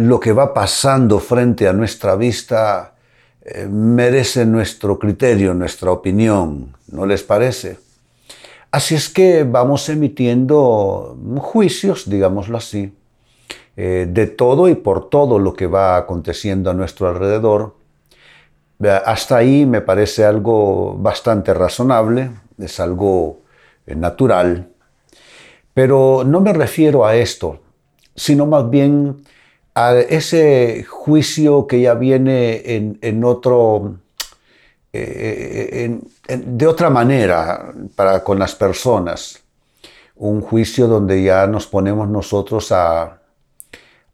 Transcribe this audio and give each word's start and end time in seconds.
lo 0.00 0.18
que 0.18 0.32
va 0.32 0.54
pasando 0.54 1.18
frente 1.18 1.68
a 1.68 1.74
nuestra 1.74 2.16
vista 2.16 2.94
eh, 3.42 3.66
merece 3.66 4.46
nuestro 4.46 4.98
criterio, 4.98 5.52
nuestra 5.52 5.90
opinión, 5.90 6.74
¿no 6.88 7.04
les 7.04 7.22
parece? 7.22 7.78
Así 8.70 8.94
es 8.94 9.10
que 9.10 9.44
vamos 9.44 9.88
emitiendo 9.90 11.18
juicios, 11.38 12.08
digámoslo 12.08 12.56
así, 12.56 12.94
eh, 13.76 14.06
de 14.08 14.26
todo 14.26 14.68
y 14.68 14.74
por 14.74 15.10
todo 15.10 15.38
lo 15.38 15.52
que 15.52 15.66
va 15.66 15.96
aconteciendo 15.96 16.70
a 16.70 16.74
nuestro 16.74 17.08
alrededor. 17.08 17.74
Hasta 19.04 19.36
ahí 19.36 19.66
me 19.66 19.82
parece 19.82 20.24
algo 20.24 20.96
bastante 20.96 21.52
razonable, 21.52 22.30
es 22.58 22.80
algo 22.80 23.40
eh, 23.86 23.94
natural, 23.94 24.70
pero 25.74 26.24
no 26.24 26.40
me 26.40 26.54
refiero 26.54 27.04
a 27.04 27.16
esto, 27.16 27.60
sino 28.14 28.46
más 28.46 28.70
bien 28.70 29.22
a 29.74 29.94
ese 29.96 30.84
juicio 30.84 31.66
que 31.66 31.80
ya 31.80 31.94
viene 31.94 32.62
en, 33.00 33.24
otro, 33.24 33.98
eh, 34.92 35.98
de 36.28 36.66
otra 36.66 36.90
manera 36.90 37.72
para 37.94 38.24
con 38.24 38.38
las 38.38 38.54
personas. 38.54 39.40
Un 40.16 40.40
juicio 40.40 40.86
donde 40.86 41.22
ya 41.22 41.46
nos 41.46 41.66
ponemos 41.66 42.08
nosotros 42.08 42.72
a, 42.72 43.16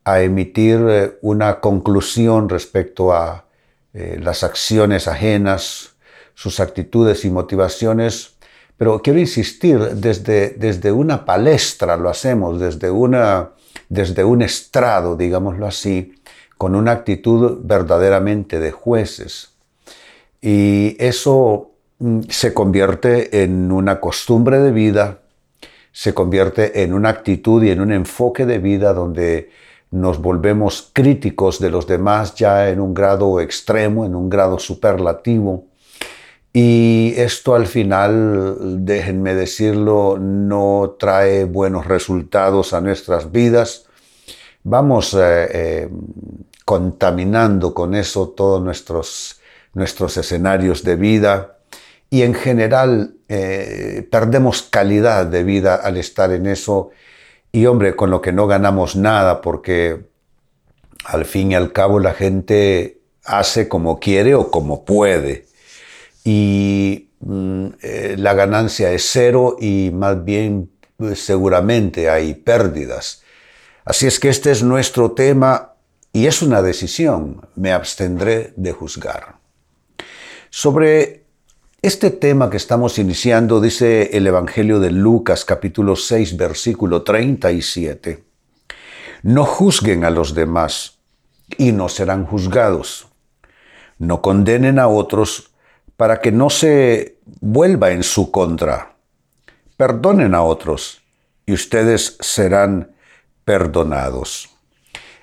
emitir 0.05 0.87
eh, 0.89 1.19
una 1.23 1.59
conclusión 1.59 2.49
respecto 2.49 3.13
a 3.13 3.45
eh, 3.93 4.21
las 4.23 4.45
acciones 4.45 5.09
ajenas, 5.09 5.97
sus 6.35 6.61
actitudes 6.61 7.25
y 7.25 7.31
motivaciones. 7.31 8.37
Pero 8.77 9.03
quiero 9.03 9.19
insistir, 9.19 9.81
desde, 9.81 10.51
desde 10.51 10.93
una 10.93 11.25
palestra 11.25 11.97
lo 11.97 12.09
hacemos, 12.09 12.61
desde 12.61 12.89
una 12.89 13.51
desde 13.89 14.25
un 14.25 14.43
estrado, 14.43 15.17
digámoslo 15.17 15.67
así, 15.67 16.15
con 16.59 16.75
una 16.75 16.93
actitud 16.93 17.61
verdaderamente 17.63 18.59
de 18.59 18.73
jueces. 18.73 19.55
Y 20.41 20.97
eso 20.99 21.73
mm, 21.99 22.21
se 22.29 22.55
convierte 22.55 23.43
en 23.43 23.73
una 23.73 24.01
costumbre 24.01 24.59
de 24.61 24.73
vida, 24.73 25.21
se 25.93 26.15
convierte 26.15 26.83
en 26.83 26.93
una 26.93 27.09
actitud 27.09 27.63
y 27.63 27.71
en 27.71 27.81
un 27.81 27.93
enfoque 27.93 28.47
de 28.47 28.59
vida 28.59 28.93
donde 28.93 29.51
nos 29.91 30.21
volvemos 30.21 30.91
críticos 30.93 31.59
de 31.59 31.71
los 31.71 31.87
demás 31.87 32.35
ya 32.35 32.69
en 32.69 32.81
un 32.81 32.93
grado 32.93 33.41
extremo, 33.41 34.05
en 34.05 34.15
un 34.15 34.29
grado 34.29 34.59
superlativo. 34.59 35.65
Y 36.59 37.13
esto 37.19 37.55
al 37.55 37.67
final, 37.67 38.57
déjenme 38.87 39.35
decirlo, 39.35 40.17
no 40.19 40.97
trae 40.99 41.45
buenos 41.45 41.85
resultados 41.85 42.73
a 42.73 42.81
nuestras 42.81 43.31
vidas. 43.31 43.85
Vamos 44.63 45.13
eh, 45.13 45.19
eh, 45.21 45.89
contaminando 46.65 47.75
con 47.75 47.95
eso 47.95 48.31
todos 48.31 48.63
nuestros, 48.63 49.39
nuestros 49.75 50.17
escenarios 50.17 50.83
de 50.83 50.97
vida. 50.97 51.59
Y 52.09 52.23
en 52.23 52.33
general 52.33 53.17
eh, 53.29 54.09
perdemos 54.11 54.63
calidad 54.63 55.27
de 55.27 55.45
vida 55.45 55.75
al 55.75 55.99
estar 55.99 56.33
en 56.33 56.47
eso. 56.47 56.89
Y 57.53 57.67
hombre, 57.67 57.95
con 57.97 58.11
lo 58.11 58.23
que 58.23 58.33
no 58.33 58.47
ganamos 58.47 58.97
nada 58.97 59.43
porque 59.43 60.07
al 61.05 61.27
fin 61.27 61.53
y 61.53 61.55
al 61.55 61.75
cabo 61.75 62.01
la 62.01 62.15
gente 62.15 63.03
hace 63.27 63.69
como 63.69 64.01
quiere 64.01 64.35
o 64.35 64.51
como 64.51 64.87
puede 64.87 65.45
y 66.27 67.11
mm, 67.21 67.67
eh, 67.83 68.17
la 68.19 68.35
ganancia 68.35 68.91
es 68.91 69.09
cero 69.09 69.57
y 69.61 69.93
más 69.95 70.25
bien 70.25 70.73
pues, 70.97 71.25
seguramente 71.25 72.11
hay 72.11 72.35
pérdidas. 72.35 73.23
Así 73.85 74.09
es 74.09 74.19
que 74.19 74.29
este 74.29 74.51
es 74.51 74.65
nuestro 74.65 75.13
tema 75.13 75.75
y 76.13 76.27
es 76.27 76.43
una 76.43 76.63
decisión. 76.63 77.47
Me 77.55 77.73
abstendré 77.73 78.53
de 78.57 78.73
juzgar. 78.73 79.37
Sobre 80.51 81.27
este 81.81 82.11
tema 82.11 82.51
que 82.51 82.57
estamos 82.57 82.99
iniciando, 82.99 83.61
dice 83.61 84.11
el 84.17 84.27
Evangelio 84.27 84.81
de 84.81 84.91
Lucas 84.91 85.45
capítulo 85.45 85.95
6 85.95 86.37
versículo 86.37 87.05
37, 87.05 88.25
no 89.23 89.45
juzguen 89.45 90.03
a 90.03 90.11
los 90.11 90.35
demás 90.35 90.99
y 91.57 91.71
no 91.71 91.89
serán 91.89 92.27
juzgados. 92.27 93.07
No 93.99 94.21
condenen 94.23 94.81
a 94.81 94.89
otros 94.89 95.53
para 95.97 96.21
que 96.21 96.33
no 96.33 96.51
se 96.51 97.19
vuelva 97.41 97.91
en 97.91 98.03
su 98.03 98.31
contra. 98.31 98.97
Perdonen 99.77 100.35
a 100.35 100.43
otros 100.43 101.03
y 101.45 101.53
ustedes 101.53 102.17
serán 102.21 102.93
perdonados. 103.45 104.51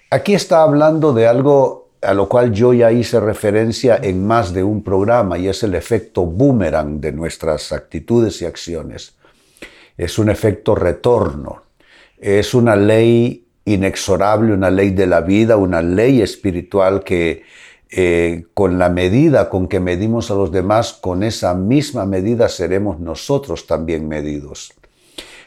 Aquí 0.10 0.34
está 0.34 0.64
hablando 0.64 1.14
de 1.14 1.28
algo 1.28 1.84
a 2.04 2.14
lo 2.14 2.28
cual 2.28 2.52
yo 2.52 2.74
ya 2.74 2.92
hice 2.92 3.20
referencia 3.20 3.98
en 4.02 4.26
más 4.26 4.54
de 4.54 4.64
un 4.64 4.84
programa 4.84 5.38
y 5.38 5.48
es 5.48 5.64
el 5.64 5.74
efecto 5.74 6.26
boomerang 6.26 7.00
de 7.00 7.12
nuestras 7.12 7.72
actitudes 7.72 8.42
y 8.42 8.46
acciones. 8.46 9.16
Es 9.98 10.20
un 10.20 10.30
efecto 10.30 10.76
retorno. 10.76 11.64
Es 12.20 12.54
una 12.54 12.76
ley 12.76 13.48
inexorable, 13.66 14.54
una 14.54 14.70
ley 14.70 14.92
de 14.92 15.08
la 15.08 15.22
vida, 15.22 15.56
una 15.56 15.82
ley 15.82 16.22
espiritual 16.22 17.04
que 17.04 17.44
eh, 17.96 18.46
con 18.56 18.80
la 18.80 18.90
medida 18.90 19.52
con 19.52 19.68
que 19.68 19.80
medimos 19.80 20.32
a 20.32 20.34
los 20.34 20.52
demás, 20.52 20.94
con 20.94 21.22
esa 21.22 21.54
misma 21.54 22.08
medida 22.08 22.50
seremos 22.50 23.00
nosotros 23.00 23.68
también 23.68 24.08
medidos. 24.08 24.74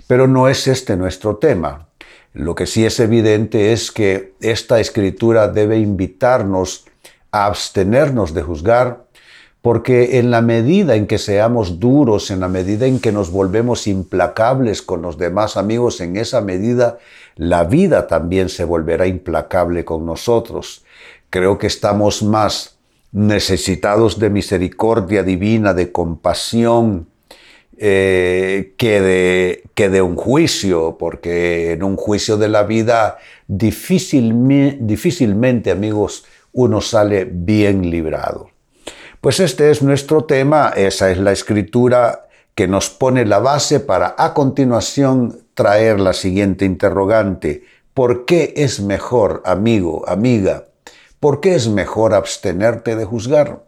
Pero 0.07 0.29
no 0.29 0.49
es 0.49 0.69
este 0.69 0.97
nuestro 0.97 1.39
tema. 1.39 1.89
Lo 2.35 2.55
que 2.55 2.67
sí 2.67 2.85
es 2.85 3.01
evidente 3.01 3.73
es 3.73 3.91
que 3.91 4.35
esta 4.41 4.79
escritura 4.79 5.49
debe 5.49 5.79
invitarnos 5.79 6.85
a 7.33 7.47
abstenernos 7.47 8.33
de 8.33 8.43
juzgar, 8.43 9.07
porque 9.61 10.21
en 10.21 10.31
la 10.31 10.41
medida 10.41 10.95
en 10.95 11.09
que 11.09 11.19
seamos 11.19 11.81
duros, 11.81 12.31
en 12.31 12.39
la 12.39 12.49
medida 12.49 12.87
en 12.87 13.01
que 13.01 13.11
nos 13.11 13.33
volvemos 13.33 13.89
implacables 13.89 14.83
con 14.83 15.03
los 15.03 15.19
demás 15.19 15.57
amigos, 15.57 16.01
en 16.01 16.17
esa 16.17 16.41
medida 16.41 16.99
la 17.35 17.65
vida 17.65 18.07
también 18.07 18.49
se 18.49 18.63
volverá 18.63 19.09
implacable 19.09 19.85
con 19.85 20.07
nosotros. 20.07 20.85
Creo 21.37 21.59
que 21.59 21.67
estamos 21.67 22.23
más 22.23 22.79
necesitados 23.13 24.19
de 24.19 24.31
misericordia 24.31 25.23
divina, 25.23 25.75
de 25.75 25.93
compasión, 25.93 27.09
eh, 27.77 28.73
que, 28.79 29.03
de, 29.03 29.65
que 29.75 29.91
de 29.91 30.01
un 30.01 30.17
juicio, 30.17 30.97
porque 30.99 31.73
en 31.73 31.83
un 31.83 31.97
juicio 31.97 32.39
de 32.39 32.49
la 32.49 32.63
vida 32.63 33.19
difícilmente, 33.49 34.79
difícilmente, 34.81 35.71
amigos, 35.71 36.25
uno 36.55 36.81
sale 36.81 37.29
bien 37.31 37.91
librado. 37.91 38.49
Pues 39.21 39.39
este 39.39 39.71
es 39.71 39.83
nuestro 39.83 40.25
tema, 40.25 40.73
esa 40.75 41.11
es 41.11 41.19
la 41.19 41.33
escritura 41.33 42.29
que 42.55 42.67
nos 42.67 42.89
pone 42.89 43.27
la 43.27 43.41
base 43.41 43.81
para 43.81 44.15
a 44.17 44.33
continuación 44.33 45.39
traer 45.53 46.01
la 46.01 46.15
siguiente 46.15 46.65
interrogante. 46.65 47.63
¿Por 47.93 48.25
qué 48.25 48.55
es 48.57 48.81
mejor, 48.81 49.43
amigo, 49.45 50.03
amiga, 50.09 50.65
¿Por 51.21 51.41
qué 51.41 51.55
es 51.55 51.69
mejor 51.69 52.15
abstenerte 52.15 52.97
de 52.97 53.05
juzgar? 53.05 53.65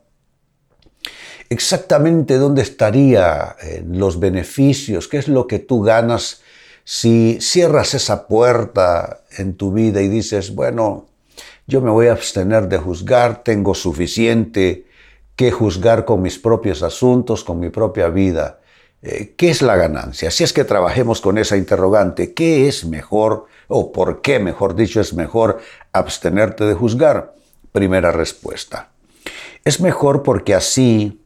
Exactamente 1.49 2.37
dónde 2.37 2.63
estarían 2.63 3.55
los 3.91 4.21
beneficios, 4.21 5.09
qué 5.09 5.17
es 5.19 5.29
lo 5.29 5.47
que 5.47 5.59
tú 5.59 5.83
ganas 5.83 6.43
si 6.85 7.39
cierras 7.41 7.95
esa 7.95 8.27
puerta 8.27 9.21
en 9.37 9.55
tu 9.57 9.73
vida 9.73 10.01
y 10.03 10.09
dices, 10.09 10.55
bueno, 10.55 11.07
yo 11.67 11.81
me 11.81 11.91
voy 11.91 12.07
a 12.07 12.13
abstener 12.13 12.69
de 12.69 12.79
juzgar, 12.79 13.43
tengo 13.45 13.75
suficiente 13.75 14.87
que 15.37 15.51
juzgar 15.51 16.05
con 16.05 16.23
mis 16.23 16.39
propios 16.39 16.83
asuntos, 16.83 17.45
con 17.45 17.61
mi 17.61 17.69
propia 17.71 18.09
vida. 18.09 18.61
Eh, 19.03 19.35
¿Qué 19.37 19.51
es 19.51 19.63
la 19.63 19.77
ganancia? 19.77 20.31
Si 20.31 20.43
es 20.43 20.53
que 20.53 20.65
trabajemos 20.65 21.21
con 21.21 21.39
esa 21.39 21.57
interrogante, 21.57 22.35
¿qué 22.35 22.69
es 22.69 22.85
mejor 22.85 23.47
o 23.69 23.93
por 23.93 24.23
qué, 24.23 24.41
mejor 24.41 24.75
dicho, 24.75 25.01
es 25.01 25.15
mejor 25.15 25.61
abstenerte 25.93 26.65
de 26.65 26.75
juzgar? 26.75 27.35
Primera 27.71 28.11
respuesta. 28.11 28.91
Es 29.65 29.81
mejor 29.81 30.23
porque 30.23 30.55
así 30.55 31.21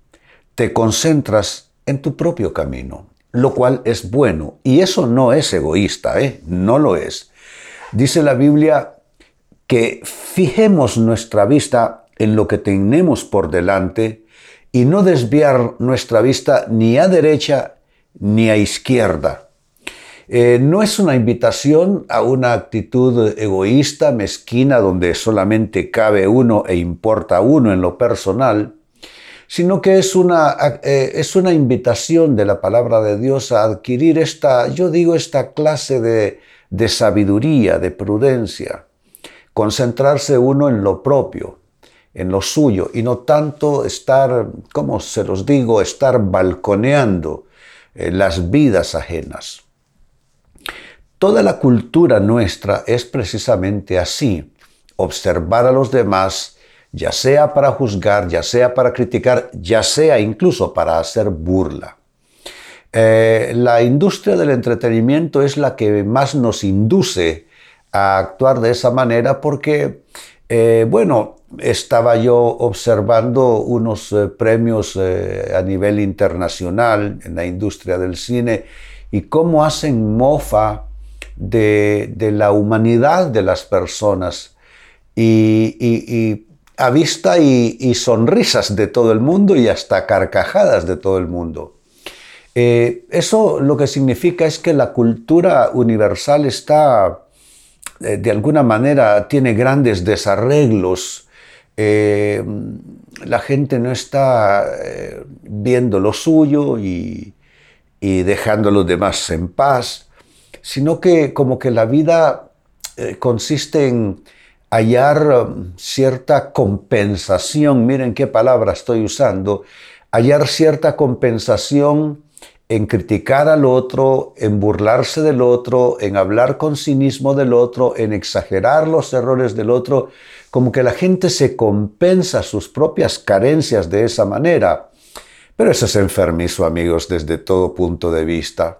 te 0.54 0.72
concentras 0.72 1.70
en 1.86 2.02
tu 2.02 2.16
propio 2.16 2.52
camino, 2.52 3.06
lo 3.30 3.54
cual 3.54 3.80
es 3.84 4.10
bueno. 4.10 4.58
Y 4.62 4.80
eso 4.80 5.06
no 5.06 5.32
es 5.32 5.52
egoísta, 5.52 6.20
¿eh? 6.20 6.40
No 6.46 6.78
lo 6.78 6.96
es. 6.96 7.30
Dice 7.92 8.22
la 8.22 8.34
Biblia 8.34 8.94
que 9.66 10.02
fijemos 10.04 10.98
nuestra 10.98 11.46
vista 11.46 12.04
en 12.18 12.36
lo 12.36 12.46
que 12.46 12.58
tenemos 12.58 13.24
por 13.24 13.50
delante 13.50 14.21
y 14.72 14.86
no 14.86 15.02
desviar 15.02 15.74
nuestra 15.78 16.22
vista 16.22 16.66
ni 16.68 16.96
a 16.96 17.06
derecha 17.06 17.74
ni 18.18 18.48
a 18.48 18.56
izquierda. 18.56 19.50
Eh, 20.28 20.58
no 20.60 20.82
es 20.82 20.98
una 20.98 21.14
invitación 21.14 22.06
a 22.08 22.22
una 22.22 22.54
actitud 22.54 23.38
egoísta, 23.38 24.12
mezquina, 24.12 24.78
donde 24.78 25.14
solamente 25.14 25.90
cabe 25.90 26.26
uno 26.26 26.64
e 26.66 26.76
importa 26.76 27.42
uno 27.42 27.72
en 27.72 27.82
lo 27.82 27.98
personal, 27.98 28.74
sino 29.46 29.82
que 29.82 29.98
es 29.98 30.16
una, 30.16 30.56
eh, 30.82 31.12
es 31.16 31.36
una 31.36 31.52
invitación 31.52 32.34
de 32.34 32.46
la 32.46 32.62
palabra 32.62 33.02
de 33.02 33.18
Dios 33.18 33.52
a 33.52 33.64
adquirir 33.64 34.18
esta, 34.18 34.68
yo 34.68 34.90
digo, 34.90 35.14
esta 35.14 35.52
clase 35.52 36.00
de, 36.00 36.40
de 36.70 36.88
sabiduría, 36.88 37.78
de 37.78 37.90
prudencia, 37.90 38.86
concentrarse 39.52 40.38
uno 40.38 40.70
en 40.70 40.82
lo 40.82 41.02
propio, 41.02 41.58
en 42.14 42.28
lo 42.28 42.42
suyo, 42.42 42.90
y 42.92 43.02
no 43.02 43.18
tanto 43.18 43.84
estar, 43.84 44.48
como 44.72 45.00
se 45.00 45.24
los 45.24 45.46
digo, 45.46 45.80
estar 45.80 46.18
balconeando 46.22 47.46
eh, 47.94 48.10
las 48.10 48.50
vidas 48.50 48.94
ajenas. 48.94 49.62
Toda 51.18 51.42
la 51.42 51.58
cultura 51.58 52.20
nuestra 52.20 52.84
es 52.86 53.04
precisamente 53.04 53.98
así, 53.98 54.52
observar 54.96 55.66
a 55.66 55.72
los 55.72 55.90
demás, 55.90 56.56
ya 56.90 57.12
sea 57.12 57.54
para 57.54 57.70
juzgar, 57.72 58.28
ya 58.28 58.42
sea 58.42 58.74
para 58.74 58.92
criticar, 58.92 59.50
ya 59.52 59.82
sea 59.82 60.18
incluso 60.18 60.74
para 60.74 60.98
hacer 60.98 61.30
burla. 61.30 61.96
Eh, 62.92 63.52
la 63.56 63.82
industria 63.82 64.36
del 64.36 64.50
entretenimiento 64.50 65.40
es 65.40 65.56
la 65.56 65.76
que 65.76 66.04
más 66.04 66.34
nos 66.34 66.62
induce 66.62 67.46
a 67.90 68.18
actuar 68.18 68.60
de 68.60 68.70
esa 68.70 68.90
manera 68.90 69.40
porque, 69.40 70.02
eh, 70.48 70.86
bueno, 70.88 71.36
estaba 71.58 72.16
yo 72.16 72.38
observando 72.38 73.58
unos 73.58 74.12
eh, 74.12 74.28
premios 74.28 74.96
a 74.96 75.62
nivel 75.62 76.00
internacional 76.00 77.18
en 77.24 77.34
la 77.34 77.44
industria 77.44 77.98
del 77.98 78.16
cine 78.16 78.64
y 79.10 79.22
cómo 79.22 79.64
hacen 79.64 80.16
mofa 80.16 80.84
de, 81.36 82.14
la 82.32 82.52
humanidad 82.52 83.26
de 83.26 83.42
las 83.42 83.64
personas 83.64 84.56
y 85.14 86.46
a 86.82 86.90
vista 86.90 87.38
y, 87.38 87.94
sonrisas 87.94 88.74
de 88.74 88.88
todo 88.88 89.12
el 89.12 89.20
mundo 89.20 89.54
y 89.54 89.68
hasta 89.68 90.06
carcajadas 90.06 90.86
de 90.86 90.96
todo 90.96 91.18
el 91.18 91.28
mundo. 91.28 91.76
Eh, 92.54 93.06
eso 93.10 93.60
lo 93.60 93.76
que 93.76 93.86
significa 93.86 94.46
es 94.46 94.58
que 94.58 94.72
la 94.72 94.92
cultura 94.92 95.70
universal 95.72 96.44
está, 96.44 97.20
eh, 98.00 98.16
de 98.16 98.30
alguna 98.30 98.64
manera, 98.64 99.28
tiene 99.28 99.54
grandes 99.54 100.04
desarreglos. 100.04 101.28
Eh, 101.76 102.44
la 103.24 103.38
gente 103.38 103.78
no 103.78 103.92
está 103.92 104.66
viendo 105.42 106.00
lo 106.00 106.12
suyo 106.12 106.78
y, 106.78 107.34
dejando 108.00 108.68
a 108.68 108.72
los 108.72 108.86
demás 108.86 109.30
en 109.30 109.48
paz, 109.48 110.08
sino 110.60 111.00
que 111.00 111.32
como 111.32 111.58
que 111.58 111.70
la 111.70 111.84
vida 111.84 112.50
consiste 113.20 113.86
en 113.86 114.22
hallar 114.72 115.26
um, 115.28 115.76
cierta 115.76 116.50
compensación, 116.52 117.84
miren 117.84 118.14
qué 118.14 118.26
palabra 118.26 118.72
estoy 118.72 119.04
usando, 119.04 119.64
hallar 120.10 120.48
cierta 120.48 120.96
compensación 120.96 122.22
en 122.74 122.86
criticar 122.86 123.50
al 123.50 123.66
otro, 123.66 124.32
en 124.38 124.58
burlarse 124.58 125.20
del 125.20 125.42
otro, 125.42 125.98
en 126.00 126.16
hablar 126.16 126.56
con 126.56 126.74
cinismo 126.74 127.34
del 127.34 127.52
otro, 127.52 127.92
en 127.98 128.14
exagerar 128.14 128.88
los 128.88 129.12
errores 129.12 129.54
del 129.54 129.68
otro, 129.68 130.08
como 130.50 130.72
que 130.72 130.82
la 130.82 130.92
gente 130.92 131.28
se 131.28 131.54
compensa 131.54 132.42
sus 132.42 132.70
propias 132.70 133.18
carencias 133.18 133.90
de 133.90 134.04
esa 134.04 134.24
manera. 134.24 134.88
Pero 135.54 135.70
eso 135.70 135.84
es 135.84 135.96
enfermizo, 135.96 136.64
amigos, 136.64 137.08
desde 137.08 137.36
todo 137.36 137.74
punto 137.74 138.10
de 138.10 138.24
vista. 138.24 138.78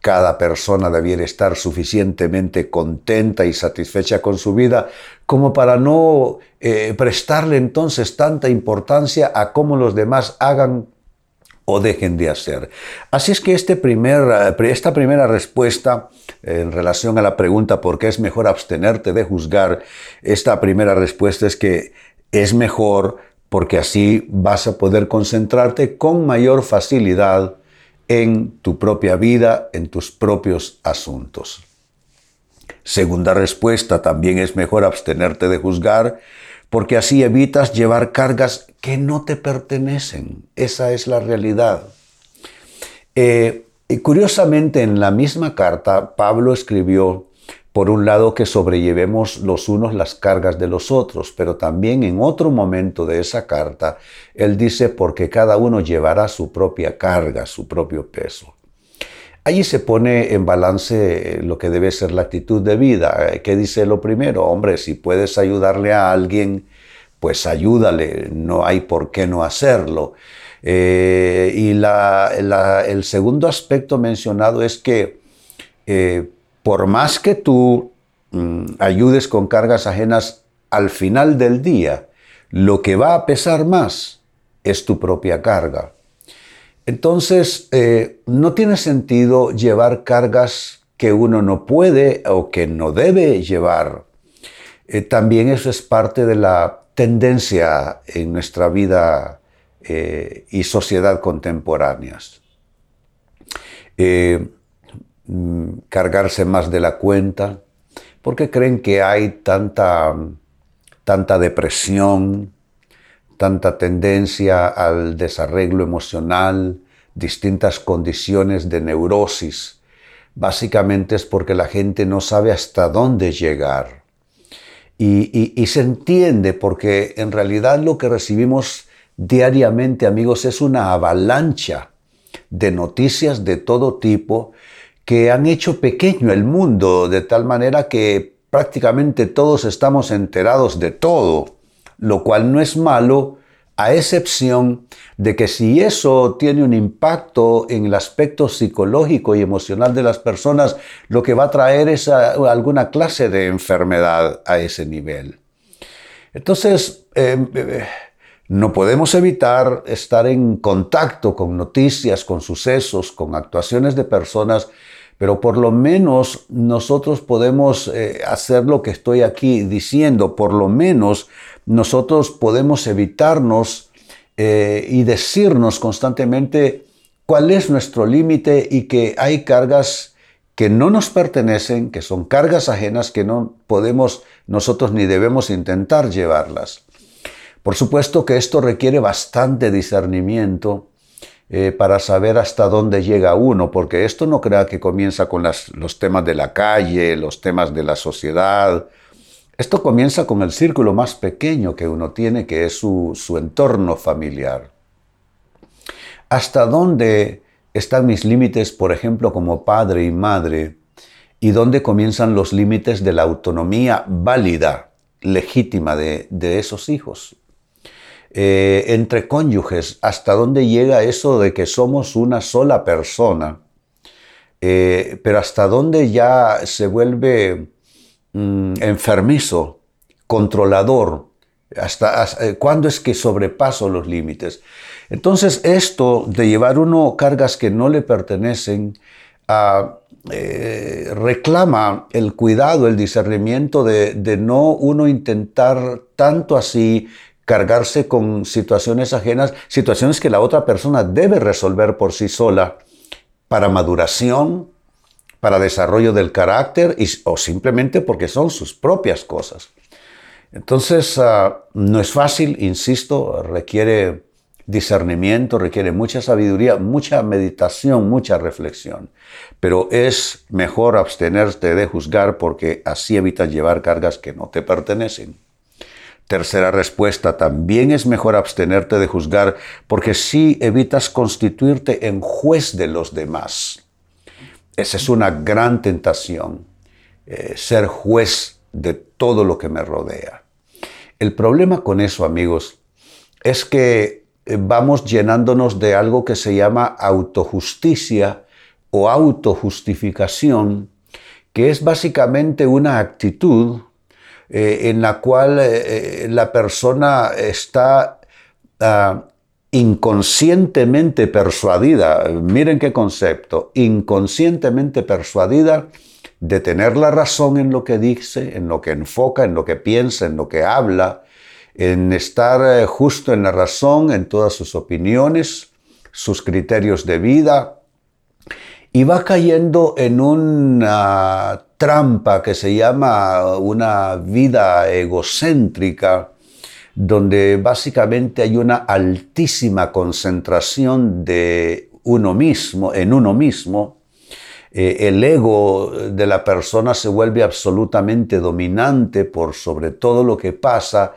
Cada 0.00 0.38
persona 0.38 0.88
debiera 0.88 1.24
estar 1.24 1.56
suficientemente 1.56 2.70
contenta 2.70 3.44
y 3.44 3.52
satisfecha 3.52 4.22
con 4.22 4.38
su 4.38 4.54
vida 4.54 4.90
como 5.26 5.52
para 5.52 5.76
no 5.76 6.38
eh, 6.60 6.94
prestarle 6.96 7.56
entonces 7.56 8.16
tanta 8.16 8.48
importancia 8.48 9.32
a 9.34 9.52
cómo 9.52 9.74
los 9.74 9.96
demás 9.96 10.36
hagan 10.38 10.86
o 11.64 11.80
dejen 11.80 12.16
de 12.16 12.30
hacer. 12.30 12.70
Así 13.10 13.32
es 13.32 13.40
que 13.40 13.52
este 13.52 13.80
eh, 13.82 14.54
esta 14.70 14.92
primera 14.92 15.26
respuesta 15.26 16.08
en 16.42 16.72
relación 16.72 17.18
a 17.18 17.22
la 17.22 17.36
pregunta 17.36 17.80
por 17.80 17.98
qué 17.98 18.08
es 18.08 18.20
mejor 18.20 18.46
abstenerte 18.46 19.12
de 19.12 19.24
juzgar, 19.24 19.82
esta 20.22 20.60
primera 20.60 20.94
respuesta 20.94 21.46
es 21.46 21.56
que 21.56 21.92
es 22.32 22.54
mejor 22.54 23.18
porque 23.48 23.78
así 23.78 24.26
vas 24.28 24.66
a 24.66 24.78
poder 24.78 25.08
concentrarte 25.08 25.96
con 25.96 26.26
mayor 26.26 26.62
facilidad 26.62 27.56
en 28.08 28.58
tu 28.58 28.78
propia 28.78 29.16
vida, 29.16 29.70
en 29.72 29.88
tus 29.88 30.10
propios 30.10 30.80
asuntos. 30.82 31.64
Segunda 32.82 33.32
respuesta, 33.32 34.02
también 34.02 34.38
es 34.38 34.56
mejor 34.56 34.84
abstenerte 34.84 35.48
de 35.48 35.58
juzgar 35.58 36.20
porque 36.74 36.96
así 36.96 37.22
evitas 37.22 37.72
llevar 37.72 38.10
cargas 38.10 38.66
que 38.80 38.98
no 38.98 39.24
te 39.24 39.36
pertenecen. 39.36 40.42
Esa 40.56 40.90
es 40.90 41.06
la 41.06 41.20
realidad. 41.20 41.84
Eh, 43.14 43.68
y 43.86 43.98
curiosamente, 43.98 44.82
en 44.82 44.98
la 44.98 45.12
misma 45.12 45.54
carta, 45.54 46.16
Pablo 46.16 46.52
escribió 46.52 47.28
por 47.70 47.90
un 47.90 48.04
lado, 48.04 48.34
que 48.34 48.44
sobrellevemos 48.44 49.36
los 49.38 49.68
unos 49.68 49.94
las 49.94 50.16
cargas 50.16 50.58
de 50.58 50.66
los 50.66 50.90
otros, 50.90 51.30
pero 51.30 51.54
también 51.54 52.02
en 52.02 52.20
otro 52.20 52.50
momento 52.50 53.06
de 53.06 53.20
esa 53.20 53.46
carta, 53.46 53.98
él 54.34 54.56
dice, 54.56 54.88
porque 54.88 55.30
cada 55.30 55.56
uno 55.56 55.78
llevará 55.78 56.26
su 56.26 56.50
propia 56.50 56.98
carga, 56.98 57.46
su 57.46 57.68
propio 57.68 58.08
peso. 58.10 58.53
Allí 59.46 59.62
se 59.62 59.78
pone 59.78 60.32
en 60.32 60.46
balance 60.46 61.40
lo 61.42 61.58
que 61.58 61.68
debe 61.68 61.90
ser 61.90 62.12
la 62.12 62.22
actitud 62.22 62.62
de 62.62 62.76
vida. 62.76 63.30
¿Qué 63.42 63.56
dice 63.56 63.84
lo 63.84 64.00
primero? 64.00 64.46
Hombre, 64.46 64.78
si 64.78 64.94
puedes 64.94 65.36
ayudarle 65.36 65.92
a 65.92 66.12
alguien, 66.12 66.66
pues 67.20 67.46
ayúdale, 67.46 68.30
no 68.32 68.64
hay 68.64 68.80
por 68.80 69.10
qué 69.10 69.26
no 69.26 69.44
hacerlo. 69.44 70.14
Eh, 70.62 71.52
y 71.54 71.70
el 71.70 73.04
segundo 73.04 73.46
aspecto 73.46 73.98
mencionado 73.98 74.62
es 74.62 74.78
que 74.78 75.20
eh, 75.86 76.30
por 76.62 76.86
más 76.86 77.20
que 77.20 77.34
tú 77.34 77.92
mm, 78.30 78.64
ayudes 78.78 79.28
con 79.28 79.46
cargas 79.46 79.86
ajenas, 79.86 80.44
al 80.70 80.88
final 80.88 81.36
del 81.36 81.60
día, 81.60 82.06
lo 82.48 82.80
que 82.80 82.96
va 82.96 83.14
a 83.14 83.26
pesar 83.26 83.66
más 83.66 84.20
es 84.64 84.86
tu 84.86 84.98
propia 84.98 85.42
carga. 85.42 85.92
Entonces, 86.86 87.68
eh, 87.72 88.20
no 88.26 88.52
tiene 88.52 88.76
sentido 88.76 89.50
llevar 89.52 90.04
cargas 90.04 90.84
que 90.96 91.12
uno 91.12 91.42
no 91.42 91.66
puede 91.66 92.22
o 92.26 92.50
que 92.50 92.66
no 92.66 92.92
debe 92.92 93.42
llevar. 93.42 94.04
Eh, 94.86 95.00
también 95.00 95.48
eso 95.48 95.70
es 95.70 95.82
parte 95.82 96.26
de 96.26 96.36
la 96.36 96.82
tendencia 96.94 98.00
en 98.06 98.32
nuestra 98.32 98.68
vida 98.68 99.40
eh, 99.82 100.46
y 100.50 100.64
sociedad 100.64 101.20
contemporáneas. 101.20 102.40
Mm, 105.26 105.78
cargarse 105.88 106.44
más 106.44 106.70
de 106.70 106.80
la 106.80 106.98
cuenta? 106.98 107.60
porque 108.24 108.48
creen 108.48 108.80
que 108.80 109.02
hay 109.02 109.42
tanta, 109.44 110.16
tanta 111.04 111.38
depresión, 111.38 112.53
tanta 113.36 113.78
tendencia 113.78 114.66
al 114.66 115.16
desarreglo 115.16 115.84
emocional, 115.84 116.78
distintas 117.14 117.80
condiciones 117.80 118.68
de 118.68 118.80
neurosis? 118.80 119.80
Básicamente 120.34 121.14
es 121.14 121.24
porque 121.24 121.54
la 121.54 121.66
gente 121.66 122.06
no 122.06 122.20
sabe 122.20 122.52
hasta 122.52 122.88
dónde 122.88 123.32
llegar. 123.32 124.02
Y, 124.96 125.52
y 125.60 125.66
se 125.66 125.80
entiende 125.80 126.52
porque 126.52 127.14
en 127.16 127.32
realidad 127.32 127.78
lo 127.80 127.98
que 127.98 128.08
recibimos 128.08 128.86
diariamente, 129.16 130.06
amigos, 130.06 130.44
es 130.44 130.60
una 130.60 130.92
avalancha 130.92 131.90
de 132.50 132.70
noticias 132.70 133.44
de 133.44 133.56
todo 133.56 133.94
tipo 133.94 134.52
que 135.04 135.30
han 135.30 135.46
hecho 135.46 135.80
pequeño 135.80 136.32
el 136.32 136.44
mundo 136.44 137.08
de 137.08 137.20
tal 137.20 137.44
manera 137.44 137.88
que 137.88 138.34
prácticamente 138.50 139.26
todos 139.26 139.64
estamos 139.64 140.10
enterados 140.10 140.78
de 140.78 140.92
todo, 140.92 141.56
lo 141.98 142.24
cual 142.24 142.52
no 142.52 142.60
es 142.60 142.76
malo, 142.76 143.38
a 143.76 143.92
excepción 143.92 144.86
de 145.16 145.34
que 145.34 145.48
si 145.48 145.80
eso 145.80 146.36
tiene 146.38 146.62
un 146.62 146.72
impacto 146.72 147.66
en 147.68 147.86
el 147.86 147.94
aspecto 147.94 148.48
psicológico 148.48 149.34
y 149.34 149.42
emocional 149.42 149.94
de 149.94 150.04
las 150.04 150.18
personas, 150.18 150.76
lo 151.08 151.22
que 151.22 151.34
va 151.34 151.44
a 151.44 151.50
traer 151.50 151.88
es 151.88 152.06
alguna 152.08 152.90
clase 152.90 153.28
de 153.28 153.46
enfermedad 153.46 154.42
a 154.46 154.58
ese 154.58 154.86
nivel. 154.86 155.40
Entonces, 156.32 157.06
em, 157.14 157.48
eh, 157.54 157.84
no 158.48 158.72
podemos 158.72 159.14
evitar 159.14 159.82
estar 159.86 160.26
en 160.26 160.58
contacto 160.58 161.34
con 161.34 161.56
noticias, 161.56 162.24
con 162.24 162.40
sucesos, 162.40 163.10
con 163.10 163.34
actuaciones 163.34 163.96
de 163.96 164.04
personas 164.04 164.68
pero 165.18 165.40
por 165.40 165.56
lo 165.56 165.70
menos 165.70 166.46
nosotros 166.48 167.20
podemos 167.20 167.88
eh, 167.88 168.20
hacer 168.26 168.64
lo 168.64 168.82
que 168.82 168.90
estoy 168.90 169.22
aquí 169.22 169.60
diciendo, 169.60 170.34
por 170.34 170.52
lo 170.52 170.68
menos 170.68 171.28
nosotros 171.66 172.30
podemos 172.30 172.86
evitarnos 172.86 173.90
eh, 174.36 174.86
y 174.88 175.04
decirnos 175.04 175.78
constantemente 175.78 176.84
cuál 177.26 177.50
es 177.50 177.70
nuestro 177.70 178.06
límite 178.06 178.68
y 178.70 178.82
que 178.82 179.14
hay 179.18 179.44
cargas 179.44 180.14
que 180.54 180.68
no 180.68 180.90
nos 180.90 181.10
pertenecen, 181.10 181.90
que 181.90 182.02
son 182.02 182.24
cargas 182.24 182.68
ajenas 182.68 183.10
que 183.10 183.24
no 183.24 183.54
podemos 183.66 184.22
nosotros 184.46 184.92
ni 184.92 185.06
debemos 185.06 185.50
intentar 185.50 186.10
llevarlas. 186.10 186.82
Por 187.62 187.74
supuesto 187.74 188.24
que 188.24 188.36
esto 188.36 188.60
requiere 188.60 188.98
bastante 188.98 189.70
discernimiento 189.70 190.88
eh, 191.48 191.72
para 191.72 191.98
saber 191.98 192.38
hasta 192.38 192.68
dónde 192.68 193.02
llega 193.02 193.34
uno, 193.34 193.70
porque 193.70 194.04
esto 194.04 194.26
no 194.26 194.40
crea 194.40 194.66
que 194.66 194.80
comienza 194.80 195.26
con 195.26 195.42
los 195.42 195.98
temas 195.98 196.24
de 196.24 196.34
la 196.34 196.52
calle, 196.52 197.16
los 197.16 197.40
temas 197.40 197.72
de 197.74 197.82
la 197.82 197.96
sociedad. 197.96 198.86
Esto 199.56 199.82
comienza 199.82 200.26
con 200.26 200.42
el 200.42 200.50
círculo 200.50 200.94
más 200.94 201.14
pequeño 201.14 201.76
que 201.76 201.86
uno 201.86 202.10
tiene, 202.10 202.44
que 202.46 202.64
es 202.64 202.78
su, 202.78 203.36
entorno 203.38 203.94
familiar. 203.94 204.72
¿Hasta 206.28 206.66
dónde 206.66 207.42
están 207.72 208.06
mis 208.06 208.24
límites, 208.24 208.72
por 208.72 208.90
ejemplo, 208.90 209.32
como 209.32 209.64
padre 209.64 210.04
y 210.04 210.10
madre? 210.10 210.76
¿Y 211.38 211.52
dónde 211.52 211.82
comienzan 211.82 212.34
los 212.34 212.52
límites 212.52 213.04
de 213.04 213.12
la 213.12 213.22
autonomía 213.22 214.04
válida, 214.08 214.90
legítima 215.20 215.94
de, 215.94 216.26
esos 216.58 216.88
hijos? 216.88 217.36
Eh, 218.30 218.86
entre 218.88 219.28
cónyuges, 219.28 219.98
¿hasta 220.02 220.32
dónde 220.32 220.66
llega 220.66 221.04
eso 221.04 221.38
de 221.38 221.54
que 221.54 221.66
somos 221.66 222.16
una 222.16 222.40
sola 222.40 222.82
persona? 222.82 223.60
Eh, 224.60 225.20
pero 225.22 225.38
hasta 225.38 225.68
dónde 225.68 226.10
ya 226.10 226.60
se 226.64 226.88
vuelve 226.88 227.68
mm, 228.34 228.74
enfermizo, 228.80 229.80
controlador, 230.26 231.26
hasta, 231.76 232.24
eh, 232.40 232.56
cuándo 232.56 232.88
es 232.88 233.00
que 233.00 233.14
sobrepaso 233.14 233.88
los 233.88 234.06
límites. 234.06 234.60
Entonces 235.10 235.60
esto 235.64 236.24
de 236.26 236.48
llevar 236.48 236.78
uno 236.78 237.16
cargas 237.16 237.56
que 237.56 237.70
no 237.70 237.88
le 237.88 238.02
pertenecen 238.02 238.98
eh, 240.30 241.10
reclama 241.14 242.06
el 242.12 242.34
cuidado, 242.34 242.86
el 242.86 242.96
discernimiento 242.96 243.84
de, 243.84 244.14
de 244.14 244.36
no 244.36 244.70
uno 244.70 245.08
intentar 245.08 246.00
tanto 246.16 246.56
así 246.56 247.08
cargarse 247.44 248.08
con 248.08 248.44
situaciones 248.44 249.12
ajenas, 249.12 249.52
situaciones 249.68 250.20
que 250.20 250.30
la 250.30 250.40
otra 250.40 250.64
persona 250.64 251.04
debe 251.04 251.38
resolver 251.38 251.98
por 251.98 252.12
sí 252.12 252.28
sola 252.28 252.78
para 253.48 253.68
maduración, 253.68 254.70
para 255.44 255.58
desarrollo 255.58 256.14
del 256.14 256.32
carácter 256.32 256.96
o 257.24 257.36
simplemente 257.36 258.00
porque 258.00 258.28
son 258.28 258.48
sus 258.48 258.72
propias 258.72 259.24
cosas. 259.24 259.68
Entonces, 260.52 261.18
ah, 261.18 261.66
no 261.74 262.00
es 262.00 262.10
fácil, 262.12 262.56
insisto, 262.60 263.42
requiere 263.42 264.22
discernimiento, 264.64 265.58
requiere 265.58 265.92
mucha 265.92 266.22
sabiduría, 266.22 266.76
mucha 266.76 267.22
meditación, 267.22 268.08
mucha 268.08 268.38
reflexión. 268.38 269.10
Pero 269.60 269.88
es 269.90 270.46
mejor 270.48 270.96
abstenerte 270.96 271.74
de 271.74 271.84
juzgar 271.84 272.38
porque 272.38 272.80
así 272.86 273.18
evitas 273.18 273.50
llevar 273.50 273.82
cargas 273.82 274.16
que 274.16 274.32
no 274.32 274.48
te 274.48 274.62
pertenecen. 274.62 275.36
Tercera 276.26 276.70
respuesta, 276.70 277.36
también 277.36 277.90
es 277.90 278.06
mejor 278.06 278.34
abstenerte 278.34 278.98
de 278.98 279.08
juzgar 279.08 279.56
porque 279.88 280.14
sí 280.14 280.56
evitas 280.62 281.10
constituirte 281.10 282.06
en 282.06 282.22
juez 282.22 282.78
de 282.78 282.86
los 282.86 283.12
demás. 283.12 283.83
Esa 284.76 284.96
es 284.96 285.08
una 285.08 285.30
gran 285.30 285.82
tentación, 285.82 286.66
eh, 287.26 287.54
ser 287.56 287.86
juez 287.86 288.60
de 288.72 288.94
todo 288.94 289.44
lo 289.44 289.56
que 289.56 289.68
me 289.68 289.82
rodea. 289.82 290.42
El 291.18 291.34
problema 291.34 291.82
con 291.82 292.00
eso, 292.00 292.24
amigos, 292.24 292.80
es 293.42 293.64
que 293.64 294.24
eh, 294.46 294.56
vamos 294.58 295.04
llenándonos 295.04 295.78
de 295.78 295.94
algo 295.94 296.24
que 296.24 296.34
se 296.34 296.56
llama 296.56 296.84
autojusticia 296.86 298.44
o 298.90 299.08
autojustificación, 299.08 300.90
que 301.52 301.70
es 301.70 301.84
básicamente 301.84 302.66
una 302.66 302.98
actitud 302.98 303.80
eh, 304.48 304.90
en 304.90 305.00
la 305.00 305.20
cual 305.20 305.60
la 306.28 306.52
persona 306.52 307.30
está 307.36 308.20
ah, 308.80 309.24
inconscientemente 309.74 311.26
persuadida, 311.26 312.28
miren 312.28 312.78
qué 312.78 312.92
concepto, 312.92 313.72
inconscientemente 313.74 315.02
persuadida 315.02 315.88
de 316.38 316.60
tener 316.60 316.96
la 316.96 317.10
razón 317.10 317.56
en 317.56 317.70
lo 317.70 317.82
que 317.82 317.98
dice, 317.98 318.56
en 318.56 318.68
lo 318.68 318.80
que 318.80 318.92
enfoca, 318.92 319.42
en 319.42 319.54
lo 319.54 319.64
que 319.64 319.74
piensa, 319.74 320.26
en 320.26 320.36
lo 320.36 320.48
que 320.48 320.62
habla, 320.62 321.24
en 321.74 322.12
estar 322.12 322.60
eh, 322.62 322.86
justo 322.86 323.32
en 323.32 323.42
la 323.42 323.50
razón, 323.50 324.12
en 324.12 324.26
todas 324.26 324.52
sus 324.52 324.76
opiniones, 324.76 325.72
sus 326.12 326.40
criterios 326.40 327.04
de 327.04 327.18
vida, 327.18 327.80
y 328.92 329.02
va 329.02 329.24
cayendo 329.24 329.94
en 329.96 330.20
una 330.20 331.64
trampa 331.78 332.44
que 332.44 332.54
se 332.54 332.76
llama 332.76 333.56
una 333.56 334.14
vida 334.14 334.88
egocéntrica, 334.92 336.30
donde 336.94 337.58
básicamente 337.62 338.42
hay 338.42 338.56
una 338.56 338.76
altísima 338.76 339.90
concentración 339.92 341.24
de 341.24 341.90
uno 342.04 342.34
mismo, 342.34 342.94
en 342.94 343.12
uno 343.12 343.34
mismo, 343.34 343.98
eh, 344.70 345.08
el 345.08 345.22
ego 345.22 345.92
de 346.10 346.26
la 346.26 346.44
persona 346.44 346.94
se 346.94 347.08
vuelve 347.08 347.42
absolutamente 347.42 348.40
dominante 348.40 349.24
por 349.24 349.54
sobre 349.54 349.90
todo 349.92 350.24
lo 350.24 350.36
que 350.36 350.52
pasa 350.52 351.14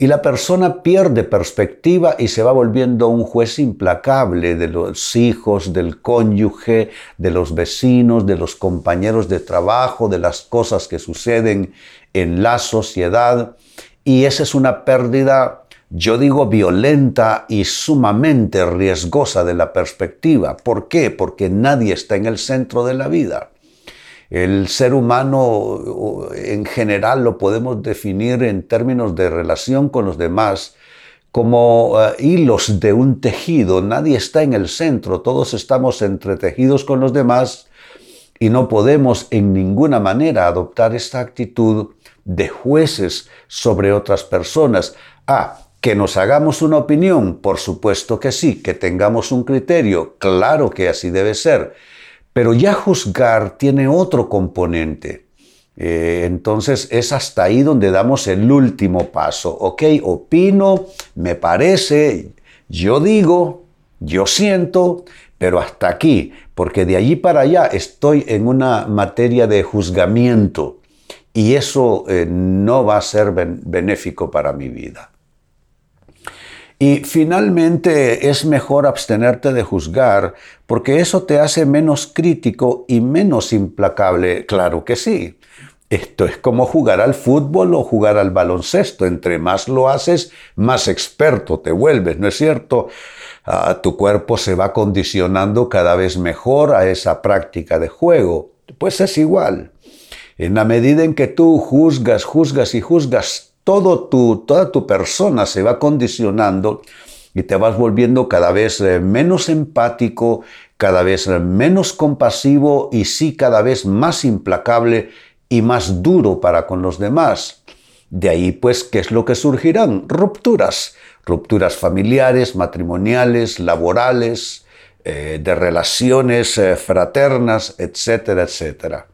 y 0.00 0.06
la 0.06 0.22
persona 0.22 0.82
pierde 0.82 1.24
perspectiva 1.24 2.16
y 2.18 2.28
se 2.28 2.42
va 2.42 2.52
volviendo 2.52 3.08
un 3.08 3.22
juez 3.22 3.58
implacable 3.58 4.54
de 4.54 4.68
los 4.68 5.14
hijos, 5.14 5.74
del 5.74 6.00
cónyuge, 6.00 6.90
de 7.18 7.30
los 7.30 7.54
vecinos, 7.54 8.24
de 8.24 8.36
los 8.38 8.56
compañeros 8.56 9.28
de 9.28 9.40
trabajo, 9.40 10.08
de 10.08 10.18
las 10.18 10.40
cosas 10.40 10.88
que 10.88 10.98
suceden 10.98 11.74
en 12.14 12.42
la 12.42 12.58
sociedad. 12.58 13.56
Y 14.10 14.24
esa 14.24 14.42
es 14.42 14.56
una 14.56 14.84
pérdida 14.84 15.62
yo 15.88 16.18
digo 16.18 16.46
violenta 16.46 17.46
y 17.48 17.64
sumamente 17.64 18.68
riesgosa 18.68 19.44
de 19.44 19.54
la 19.54 19.72
perspectiva. 19.72 20.56
¿Por 20.56 20.88
qué? 20.88 21.12
Porque 21.12 21.48
nadie 21.48 21.92
está 21.92 22.16
en 22.16 22.26
el 22.26 22.36
centro 22.36 22.84
de 22.84 22.94
la 22.94 23.06
vida. 23.06 23.50
El 24.28 24.66
ser 24.66 24.94
humano 24.94 26.28
en 26.34 26.64
general 26.64 27.22
lo 27.22 27.38
podemos 27.38 27.82
definir 27.84 28.42
en 28.42 28.66
términos 28.66 29.14
de 29.14 29.30
relación 29.30 29.88
con 29.88 30.06
los 30.06 30.18
demás 30.18 30.74
como 31.30 31.94
eh, 32.00 32.16
hilos 32.18 32.80
de 32.80 32.92
un 32.92 33.20
tejido. 33.20 33.80
Nadie 33.80 34.16
está 34.16 34.42
en 34.42 34.54
el 34.54 34.68
centro, 34.68 35.20
todos 35.20 35.54
estamos 35.54 36.02
entretejidos 36.02 36.84
con 36.84 36.98
los 36.98 37.12
demás 37.12 37.68
y 38.40 38.48
no 38.48 38.68
podemos 38.68 39.28
en 39.30 39.52
ninguna 39.52 40.00
manera 40.00 40.48
adoptar 40.48 40.96
esta 40.96 41.20
actitud 41.20 41.90
de 42.24 42.48
jueces 42.48 43.28
sobre 43.46 43.92
otras 43.92 44.24
personas. 44.24 44.94
Ah, 45.26 45.58
que 45.80 45.94
nos 45.94 46.16
hagamos 46.16 46.60
una 46.62 46.76
opinión, 46.76 47.38
por 47.38 47.58
supuesto 47.58 48.20
que 48.20 48.32
sí, 48.32 48.62
que 48.62 48.74
tengamos 48.74 49.32
un 49.32 49.44
criterio, 49.44 50.16
claro 50.18 50.68
que 50.68 50.88
así 50.88 51.10
debe 51.10 51.34
ser, 51.34 51.74
pero 52.32 52.52
ya 52.52 52.74
juzgar 52.74 53.56
tiene 53.56 53.88
otro 53.88 54.28
componente. 54.28 55.26
Eh, 55.76 56.24
entonces 56.26 56.88
es 56.90 57.12
hasta 57.12 57.44
ahí 57.44 57.62
donde 57.62 57.90
damos 57.90 58.26
el 58.26 58.52
último 58.52 59.06
paso, 59.06 59.50
¿ok? 59.50 59.82
Opino, 60.02 60.86
me 61.14 61.34
parece, 61.34 62.32
yo 62.68 63.00
digo, 63.00 63.64
yo 64.00 64.26
siento, 64.26 65.06
pero 65.38 65.58
hasta 65.58 65.88
aquí, 65.88 66.32
porque 66.54 66.84
de 66.84 66.96
allí 66.96 67.16
para 67.16 67.40
allá 67.40 67.64
estoy 67.64 68.26
en 68.28 68.46
una 68.46 68.86
materia 68.86 69.46
de 69.46 69.62
juzgamiento 69.62 70.79
y 71.32 71.54
eso 71.54 72.04
eh, 72.08 72.26
no 72.28 72.84
va 72.84 72.96
a 72.96 73.02
ser 73.02 73.32
benéfico 73.32 74.30
para 74.30 74.52
mi 74.52 74.68
vida. 74.68 75.10
Y 76.82 77.04
finalmente 77.04 78.30
es 78.30 78.46
mejor 78.46 78.86
abstenerte 78.86 79.52
de 79.52 79.62
juzgar 79.62 80.32
porque 80.66 81.00
eso 81.00 81.24
te 81.24 81.38
hace 81.38 81.66
menos 81.66 82.06
crítico 82.06 82.86
y 82.88 83.02
menos 83.02 83.52
implacable. 83.52 84.46
Claro 84.46 84.82
que 84.82 84.96
sí. 84.96 85.38
Esto 85.90 86.24
es 86.24 86.38
como 86.38 86.64
jugar 86.64 87.02
al 87.02 87.14
fútbol 87.14 87.74
o 87.74 87.82
jugar 87.82 88.16
al 88.16 88.30
baloncesto. 88.30 89.04
Entre 89.04 89.38
más 89.38 89.68
lo 89.68 89.90
haces, 89.90 90.32
más 90.56 90.88
experto 90.88 91.58
te 91.58 91.70
vuelves, 91.70 92.18
¿no 92.18 92.28
es 92.28 92.38
cierto? 92.38 92.88
Ah, 93.44 93.80
tu 93.82 93.98
cuerpo 93.98 94.38
se 94.38 94.54
va 94.54 94.72
condicionando 94.72 95.68
cada 95.68 95.96
vez 95.96 96.16
mejor 96.16 96.74
a 96.74 96.88
esa 96.88 97.20
práctica 97.20 97.78
de 97.78 97.88
juego. 97.88 98.52
Pues 98.78 99.02
es 99.02 99.18
igual. 99.18 99.72
En 100.40 100.54
la 100.54 100.64
medida 100.64 101.04
en 101.04 101.12
que 101.12 101.26
tú 101.26 101.58
juzgas, 101.58 102.24
juzgas 102.24 102.74
y 102.74 102.80
juzgas 102.80 103.52
todo 103.62 104.08
tu, 104.08 104.44
toda 104.46 104.72
tu 104.72 104.86
persona 104.86 105.44
se 105.44 105.62
va 105.62 105.78
condicionando 105.78 106.80
y 107.34 107.42
te 107.42 107.56
vas 107.56 107.76
volviendo 107.76 108.26
cada 108.26 108.50
vez 108.50 108.80
eh, 108.80 109.00
menos 109.00 109.50
empático, 109.50 110.40
cada 110.78 111.02
vez 111.02 111.28
menos 111.28 111.92
compasivo 111.92 112.88
y 112.90 113.04
sí 113.04 113.36
cada 113.36 113.60
vez 113.60 113.84
más 113.84 114.24
implacable 114.24 115.10
y 115.50 115.60
más 115.60 116.02
duro 116.02 116.40
para 116.40 116.66
con 116.66 116.80
los 116.80 116.98
demás. 116.98 117.62
De 118.08 118.30
ahí 118.30 118.50
pues, 118.50 118.82
¿qué 118.82 119.00
es 119.00 119.10
lo 119.10 119.26
que 119.26 119.34
surgirán? 119.34 120.08
Rupturas. 120.08 120.94
Rupturas 121.26 121.76
familiares, 121.76 122.56
matrimoniales, 122.56 123.60
laborales, 123.60 124.64
eh, 125.04 125.38
de 125.38 125.54
relaciones 125.54 126.56
eh, 126.56 126.76
fraternas, 126.76 127.74
etcétera, 127.76 128.44
etcétera. 128.44 129.09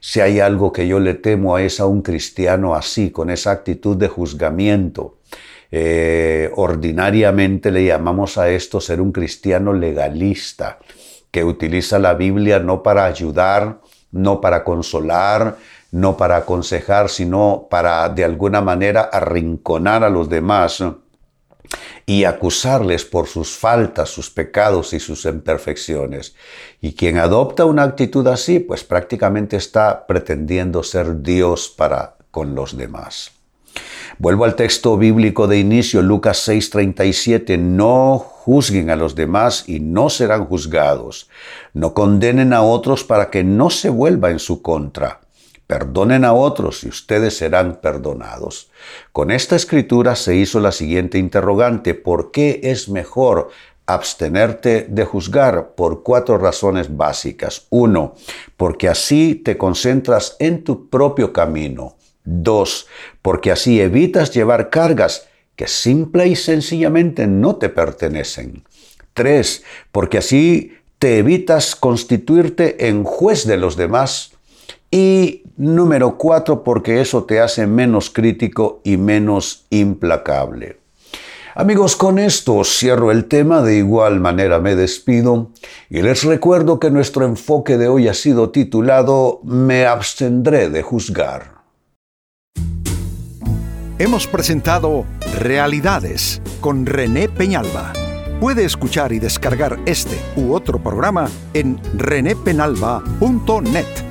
Si 0.00 0.20
hay 0.20 0.40
algo 0.40 0.72
que 0.72 0.88
yo 0.88 0.98
le 0.98 1.14
temo 1.14 1.58
es 1.58 1.78
a 1.78 1.86
un 1.86 2.00
cristiano 2.00 2.74
así, 2.74 3.10
con 3.10 3.30
esa 3.30 3.50
actitud 3.50 3.96
de 3.96 4.08
juzgamiento, 4.08 5.18
eh, 5.70 6.50
ordinariamente 6.56 7.70
le 7.70 7.84
llamamos 7.84 8.38
a 8.38 8.48
esto 8.48 8.80
ser 8.80 9.00
un 9.00 9.12
cristiano 9.12 9.72
legalista, 9.72 10.78
que 11.30 11.44
utiliza 11.44 11.98
la 11.98 12.14
Biblia 12.14 12.58
no 12.58 12.82
para 12.82 13.04
ayudar, 13.04 13.80
no 14.10 14.40
para 14.40 14.64
consolar, 14.64 15.56
no 15.92 16.16
para 16.16 16.38
aconsejar, 16.38 17.08
sino 17.08 17.68
para 17.70 18.08
de 18.08 18.24
alguna 18.24 18.60
manera 18.60 19.02
arrinconar 19.02 20.02
a 20.02 20.10
los 20.10 20.28
demás 20.28 20.82
y 22.06 22.24
acusarles 22.24 23.04
por 23.04 23.26
sus 23.26 23.56
faltas, 23.56 24.08
sus 24.10 24.30
pecados 24.30 24.92
y 24.92 25.00
sus 25.00 25.24
imperfecciones. 25.24 26.34
Y 26.80 26.94
quien 26.94 27.18
adopta 27.18 27.64
una 27.64 27.84
actitud 27.84 28.26
así, 28.26 28.58
pues 28.58 28.84
prácticamente 28.84 29.56
está 29.56 30.06
pretendiendo 30.06 30.82
ser 30.82 31.22
Dios 31.22 31.68
para 31.68 32.16
con 32.30 32.54
los 32.54 32.76
demás. 32.76 33.32
Vuelvo 34.18 34.44
al 34.44 34.54
texto 34.54 34.98
bíblico 34.98 35.46
de 35.46 35.58
inicio, 35.58 36.02
Lucas 36.02 36.46
6:37, 36.46 37.56
no 37.58 38.18
juzguen 38.18 38.90
a 38.90 38.96
los 38.96 39.14
demás 39.14 39.64
y 39.66 39.80
no 39.80 40.10
serán 40.10 40.44
juzgados, 40.44 41.30
no 41.72 41.94
condenen 41.94 42.52
a 42.52 42.62
otros 42.62 43.04
para 43.04 43.30
que 43.30 43.44
no 43.44 43.70
se 43.70 43.88
vuelva 43.88 44.30
en 44.30 44.38
su 44.38 44.62
contra. 44.62 45.20
Perdonen 45.70 46.24
a 46.24 46.32
otros 46.32 46.82
y 46.82 46.88
ustedes 46.88 47.36
serán 47.36 47.80
perdonados. 47.80 48.72
Con 49.12 49.30
esta 49.30 49.54
escritura 49.54 50.16
se 50.16 50.34
hizo 50.34 50.58
la 50.58 50.72
siguiente 50.72 51.16
interrogante, 51.16 51.94
¿por 51.94 52.32
qué 52.32 52.58
es 52.64 52.88
mejor 52.88 53.50
abstenerte 53.86 54.86
de 54.88 55.04
juzgar 55.04 55.74
por 55.74 56.02
cuatro 56.02 56.38
razones 56.38 56.96
básicas. 56.96 57.66
Uno, 57.70 58.14
porque 58.56 58.88
así 58.88 59.34
te 59.34 59.56
concentras 59.56 60.36
en 60.38 60.64
tu 60.64 60.88
propio 60.88 61.32
camino. 61.32 61.96
Dos, 62.24 62.86
porque 63.22 63.50
así 63.50 63.80
evitas 63.80 64.32
llevar 64.32 64.70
cargas 64.70 65.28
que 65.56 65.66
simple 65.66 66.26
y 66.26 66.36
sencillamente 66.36 67.26
no 67.26 67.56
te 67.56 67.68
pertenecen. 67.68 68.64
Tres, 69.12 69.64
porque 69.92 70.18
así 70.18 70.74
te 70.98 71.18
evitas 71.18 71.74
constituirte 71.74 72.88
en 72.88 73.04
juez 73.04 73.46
de 73.46 73.56
los 73.56 73.76
demás. 73.76 74.32
Y 74.90 75.44
número 75.56 76.18
cuatro, 76.18 76.64
porque 76.64 77.00
eso 77.00 77.24
te 77.24 77.40
hace 77.40 77.66
menos 77.66 78.10
crítico 78.10 78.80
y 78.84 78.96
menos 78.96 79.66
implacable. 79.70 80.78
Amigos, 81.54 81.96
con 81.96 82.18
esto 82.18 82.62
cierro 82.64 83.10
el 83.10 83.26
tema, 83.26 83.62
de 83.62 83.76
igual 83.76 84.20
manera 84.20 84.60
me 84.60 84.76
despido 84.76 85.50
y 85.88 86.02
les 86.02 86.22
recuerdo 86.22 86.78
que 86.78 86.90
nuestro 86.90 87.24
enfoque 87.24 87.76
de 87.76 87.88
hoy 87.88 88.08
ha 88.08 88.14
sido 88.14 88.50
titulado 88.50 89.40
Me 89.44 89.84
abstendré 89.84 90.70
de 90.70 90.82
juzgar 90.82 91.60
hemos 94.00 94.26
presentado 94.26 95.04
Realidades 95.38 96.40
con 96.62 96.86
René 96.86 97.28
Peñalba. 97.28 97.92
Puede 98.40 98.64
escuchar 98.64 99.12
y 99.12 99.18
descargar 99.18 99.78
este 99.84 100.18
u 100.36 100.54
otro 100.54 100.82
programa 100.82 101.28
en 101.52 101.78
renépenalba.net 101.98 104.09